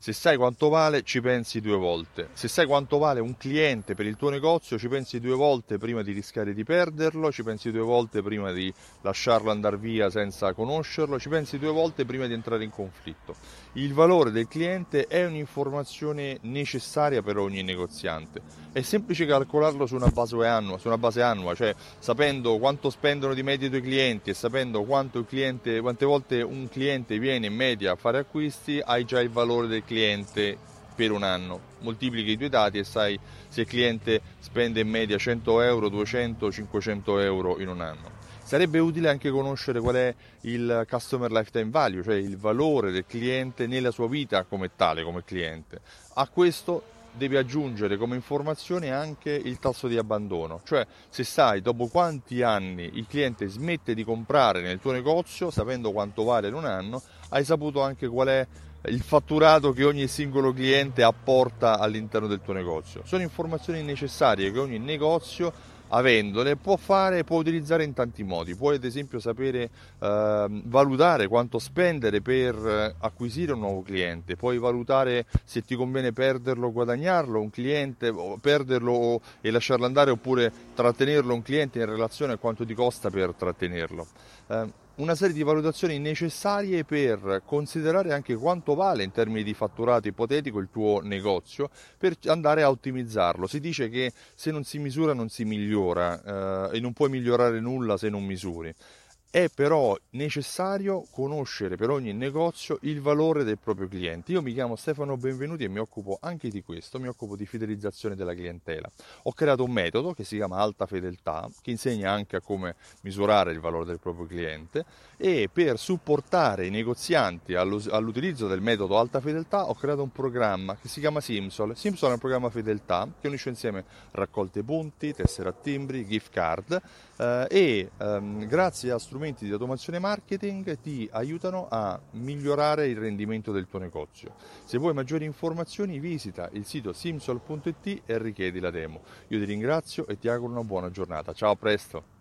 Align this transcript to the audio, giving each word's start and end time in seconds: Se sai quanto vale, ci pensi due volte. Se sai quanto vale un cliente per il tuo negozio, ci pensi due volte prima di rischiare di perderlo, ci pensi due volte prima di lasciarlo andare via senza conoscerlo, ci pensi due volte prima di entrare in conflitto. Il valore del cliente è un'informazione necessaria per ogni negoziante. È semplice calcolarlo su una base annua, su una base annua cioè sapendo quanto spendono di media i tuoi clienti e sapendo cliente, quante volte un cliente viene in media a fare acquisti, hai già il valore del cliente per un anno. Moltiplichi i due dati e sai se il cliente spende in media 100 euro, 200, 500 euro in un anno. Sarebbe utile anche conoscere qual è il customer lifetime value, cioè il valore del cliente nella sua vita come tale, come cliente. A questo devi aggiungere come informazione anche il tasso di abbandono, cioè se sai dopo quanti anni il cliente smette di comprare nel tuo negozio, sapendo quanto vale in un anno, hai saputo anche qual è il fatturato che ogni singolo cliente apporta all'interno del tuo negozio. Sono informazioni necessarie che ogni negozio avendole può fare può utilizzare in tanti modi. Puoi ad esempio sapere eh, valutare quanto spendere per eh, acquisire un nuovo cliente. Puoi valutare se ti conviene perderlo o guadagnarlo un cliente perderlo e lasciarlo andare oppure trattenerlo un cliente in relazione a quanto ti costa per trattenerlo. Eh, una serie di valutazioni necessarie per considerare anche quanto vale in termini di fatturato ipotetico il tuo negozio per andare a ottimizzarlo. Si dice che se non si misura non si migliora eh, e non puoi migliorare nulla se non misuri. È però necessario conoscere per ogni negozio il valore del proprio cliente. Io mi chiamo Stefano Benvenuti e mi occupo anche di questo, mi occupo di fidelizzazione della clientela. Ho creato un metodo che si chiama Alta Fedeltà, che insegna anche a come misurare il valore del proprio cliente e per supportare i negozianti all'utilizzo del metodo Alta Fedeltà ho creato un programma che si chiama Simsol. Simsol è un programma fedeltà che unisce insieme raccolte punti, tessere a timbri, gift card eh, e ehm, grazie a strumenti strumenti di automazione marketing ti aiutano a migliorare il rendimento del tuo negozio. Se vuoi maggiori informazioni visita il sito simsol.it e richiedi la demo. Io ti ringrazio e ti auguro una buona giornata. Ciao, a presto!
Se 0.00 0.12
sai 0.12 0.36
quanto 0.36 0.68
vale, 0.68 1.02
ci 1.02 1.20
pensi 1.20 1.60
due 1.60 1.76
volte. 1.76 2.28
Se 2.32 2.46
sai 2.46 2.66
quanto 2.66 2.98
vale 2.98 3.18
un 3.18 3.36
cliente 3.36 3.96
per 3.96 4.06
il 4.06 4.14
tuo 4.14 4.30
negozio, 4.30 4.78
ci 4.78 4.86
pensi 4.86 5.18
due 5.18 5.34
volte 5.34 5.76
prima 5.76 6.02
di 6.02 6.12
rischiare 6.12 6.54
di 6.54 6.62
perderlo, 6.62 7.32
ci 7.32 7.42
pensi 7.42 7.72
due 7.72 7.82
volte 7.82 8.22
prima 8.22 8.52
di 8.52 8.72
lasciarlo 9.00 9.50
andare 9.50 9.76
via 9.76 10.08
senza 10.08 10.52
conoscerlo, 10.52 11.18
ci 11.18 11.28
pensi 11.28 11.58
due 11.58 11.72
volte 11.72 12.04
prima 12.04 12.28
di 12.28 12.32
entrare 12.32 12.62
in 12.62 12.70
conflitto. 12.70 13.34
Il 13.72 13.92
valore 13.92 14.30
del 14.30 14.46
cliente 14.46 15.08
è 15.08 15.26
un'informazione 15.26 16.38
necessaria 16.42 17.20
per 17.20 17.36
ogni 17.36 17.64
negoziante. 17.64 18.66
È 18.70 18.82
semplice 18.82 19.26
calcolarlo 19.26 19.84
su 19.86 19.96
una 19.96 20.10
base 20.10 20.36
annua, 20.46 20.78
su 20.78 20.86
una 20.86 20.98
base 20.98 21.22
annua 21.22 21.56
cioè 21.56 21.74
sapendo 21.98 22.56
quanto 22.58 22.90
spendono 22.90 23.34
di 23.34 23.42
media 23.42 23.66
i 23.66 23.70
tuoi 23.70 23.82
clienti 23.82 24.30
e 24.30 24.34
sapendo 24.34 24.86
cliente, 25.26 25.80
quante 25.80 26.04
volte 26.04 26.40
un 26.42 26.68
cliente 26.68 27.18
viene 27.18 27.46
in 27.46 27.54
media 27.54 27.92
a 27.92 27.96
fare 27.96 28.18
acquisti, 28.18 28.80
hai 28.84 29.04
già 29.04 29.20
il 29.20 29.30
valore 29.30 29.66
del 29.66 29.80
cliente 29.80 29.87
per 30.94 31.10
un 31.12 31.22
anno. 31.22 31.60
Moltiplichi 31.80 32.30
i 32.30 32.36
due 32.36 32.48
dati 32.48 32.78
e 32.78 32.84
sai 32.84 33.18
se 33.48 33.60
il 33.60 33.66
cliente 33.66 34.20
spende 34.40 34.80
in 34.80 34.88
media 34.88 35.16
100 35.16 35.60
euro, 35.62 35.88
200, 35.88 36.50
500 36.50 37.20
euro 37.20 37.60
in 37.60 37.68
un 37.68 37.80
anno. 37.80 38.10
Sarebbe 38.42 38.78
utile 38.78 39.10
anche 39.10 39.30
conoscere 39.30 39.78
qual 39.78 39.94
è 39.94 40.14
il 40.42 40.86
customer 40.88 41.30
lifetime 41.30 41.70
value, 41.70 42.02
cioè 42.02 42.14
il 42.14 42.36
valore 42.36 42.90
del 42.90 43.04
cliente 43.06 43.66
nella 43.66 43.90
sua 43.90 44.08
vita 44.08 44.44
come 44.44 44.70
tale, 44.74 45.02
come 45.02 45.22
cliente. 45.22 45.80
A 46.14 46.26
questo 46.28 46.82
devi 47.18 47.36
aggiungere 47.36 47.98
come 47.98 48.14
informazione 48.14 48.90
anche 48.90 49.30
il 49.30 49.58
tasso 49.58 49.88
di 49.88 49.98
abbandono, 49.98 50.62
cioè 50.64 50.86
se 51.10 51.24
sai 51.24 51.60
dopo 51.60 51.88
quanti 51.88 52.42
anni 52.42 52.88
il 52.94 53.06
cliente 53.06 53.46
smette 53.48 53.92
di 53.92 54.04
comprare 54.04 54.62
nel 54.62 54.80
tuo 54.80 54.92
negozio, 54.92 55.50
sapendo 55.50 55.92
quanto 55.92 56.24
vale 56.24 56.48
in 56.48 56.54
un 56.54 56.64
anno, 56.64 57.02
hai 57.30 57.44
saputo 57.44 57.82
anche 57.82 58.08
qual 58.08 58.28
è 58.28 58.46
il 58.86 59.02
fatturato 59.02 59.72
che 59.72 59.84
ogni 59.84 60.06
singolo 60.06 60.52
cliente 60.52 61.02
apporta 61.02 61.78
all'interno 61.78 62.28
del 62.28 62.40
tuo 62.40 62.54
negozio. 62.54 63.02
Sono 63.04 63.22
informazioni 63.22 63.82
necessarie 63.82 64.50
che 64.50 64.58
ogni 64.58 64.78
negozio 64.78 65.52
avendole 65.88 66.56
può 66.56 66.76
fare 66.76 67.24
può 67.24 67.38
utilizzare 67.38 67.84
in 67.84 67.94
tanti 67.94 68.22
modi. 68.22 68.54
Puoi 68.54 68.76
ad 68.76 68.84
esempio 68.84 69.18
sapere 69.18 69.70
eh, 69.98 70.46
valutare 70.64 71.26
quanto 71.28 71.58
spendere 71.58 72.20
per 72.20 72.54
eh, 72.54 72.94
acquisire 72.98 73.52
un 73.52 73.60
nuovo 73.60 73.82
cliente. 73.82 74.36
Puoi 74.36 74.58
valutare 74.58 75.26
se 75.44 75.62
ti 75.62 75.74
conviene 75.74 76.12
perderlo 76.12 76.68
o 76.68 76.72
guadagnarlo 76.72 77.40
un 77.40 77.50
cliente 77.50 78.12
perderlo 78.40 79.20
e 79.40 79.50
lasciarlo 79.50 79.86
andare 79.86 80.10
oppure 80.10 80.52
trattenerlo 80.74 81.34
un 81.34 81.42
cliente 81.42 81.78
in 81.78 81.86
relazione 81.86 82.34
a 82.34 82.36
quanto 82.36 82.64
ti 82.64 82.74
costa 82.74 83.10
per 83.10 83.32
trattenerlo. 83.34 84.06
Eh, 84.48 84.86
una 84.98 85.14
serie 85.14 85.34
di 85.34 85.42
valutazioni 85.42 85.98
necessarie 85.98 86.84
per 86.84 87.42
considerare 87.44 88.12
anche 88.12 88.34
quanto 88.34 88.74
vale 88.74 89.04
in 89.04 89.12
termini 89.12 89.44
di 89.44 89.54
fatturato 89.54 90.08
ipotetico 90.08 90.58
il 90.58 90.68
tuo 90.72 91.00
negozio 91.02 91.70
per 91.96 92.16
andare 92.26 92.62
a 92.62 92.70
ottimizzarlo. 92.70 93.46
Si 93.46 93.60
dice 93.60 93.88
che 93.88 94.12
se 94.34 94.50
non 94.50 94.64
si 94.64 94.78
misura 94.78 95.12
non 95.12 95.28
si 95.28 95.44
migliora 95.44 96.70
eh, 96.70 96.76
e 96.76 96.80
non 96.80 96.92
puoi 96.92 97.10
migliorare 97.10 97.60
nulla 97.60 97.96
se 97.96 98.08
non 98.08 98.24
misuri. 98.24 98.74
È 99.30 99.50
però 99.54 99.94
necessario 100.12 101.04
conoscere 101.10 101.76
per 101.76 101.90
ogni 101.90 102.14
negozio 102.14 102.78
il 102.82 103.02
valore 103.02 103.44
del 103.44 103.58
proprio 103.58 103.86
cliente. 103.86 104.32
Io 104.32 104.40
mi 104.40 104.54
chiamo 104.54 104.74
Stefano 104.74 105.18
Benvenuti 105.18 105.64
e 105.64 105.68
mi 105.68 105.80
occupo 105.80 106.16
anche 106.22 106.48
di 106.48 106.62
questo, 106.62 106.98
mi 106.98 107.08
occupo 107.08 107.36
di 107.36 107.44
fidelizzazione 107.44 108.16
della 108.16 108.32
clientela. 108.32 108.90
Ho 109.24 109.32
creato 109.34 109.64
un 109.64 109.70
metodo 109.70 110.14
che 110.14 110.24
si 110.24 110.36
chiama 110.36 110.56
Alta 110.56 110.86
Fedeltà, 110.86 111.46
che 111.60 111.70
insegna 111.72 112.10
anche 112.10 112.36
a 112.36 112.40
come 112.40 112.76
misurare 113.02 113.52
il 113.52 113.60
valore 113.60 113.84
del 113.84 113.98
proprio 113.98 114.24
cliente 114.24 114.86
e 115.18 115.50
per 115.52 115.78
supportare 115.78 116.64
i 116.64 116.70
negozianti 116.70 117.52
all'utilizzo 117.52 118.46
del 118.46 118.62
metodo 118.62 118.96
Alta 118.96 119.20
Fedeltà 119.20 119.68
ho 119.68 119.74
creato 119.74 120.02
un 120.02 120.10
programma 120.10 120.74
che 120.80 120.88
si 120.88 121.00
chiama 121.00 121.20
Simsol. 121.20 121.76
Simsol 121.76 122.08
è 122.08 122.14
un 122.14 122.18
programma 122.18 122.48
fedeltà 122.48 123.06
che 123.20 123.28
unisce 123.28 123.50
insieme 123.50 123.84
raccolte 124.12 124.62
punti, 124.62 125.12
tessere 125.12 125.50
a 125.50 125.52
timbri, 125.52 126.06
gift 126.06 126.32
card 126.32 126.80
eh, 127.18 127.46
e 127.50 127.90
ehm, 127.98 128.46
grazie 128.46 128.90
a 128.90 128.98
strumenti 128.98 129.16
strumenti 129.18 129.46
di 129.46 129.50
automazione 129.50 129.98
marketing 129.98 130.78
ti 130.78 131.08
aiutano 131.10 131.66
a 131.68 132.00
migliorare 132.12 132.86
il 132.86 132.96
rendimento 132.96 133.50
del 133.50 133.66
tuo 133.66 133.80
negozio. 133.80 134.34
Se 134.64 134.78
vuoi 134.78 134.94
maggiori 134.94 135.24
informazioni 135.24 135.98
visita 135.98 136.48
il 136.52 136.64
sito 136.64 136.92
simsol.it 136.92 138.02
e 138.06 138.18
richiedi 138.18 138.60
la 138.60 138.70
demo. 138.70 139.00
Io 139.28 139.40
ti 139.40 139.44
ringrazio 139.44 140.06
e 140.06 140.20
ti 140.20 140.28
auguro 140.28 140.52
una 140.52 140.62
buona 140.62 140.90
giornata. 140.92 141.32
Ciao, 141.32 141.50
a 141.50 141.56
presto! 141.56 142.17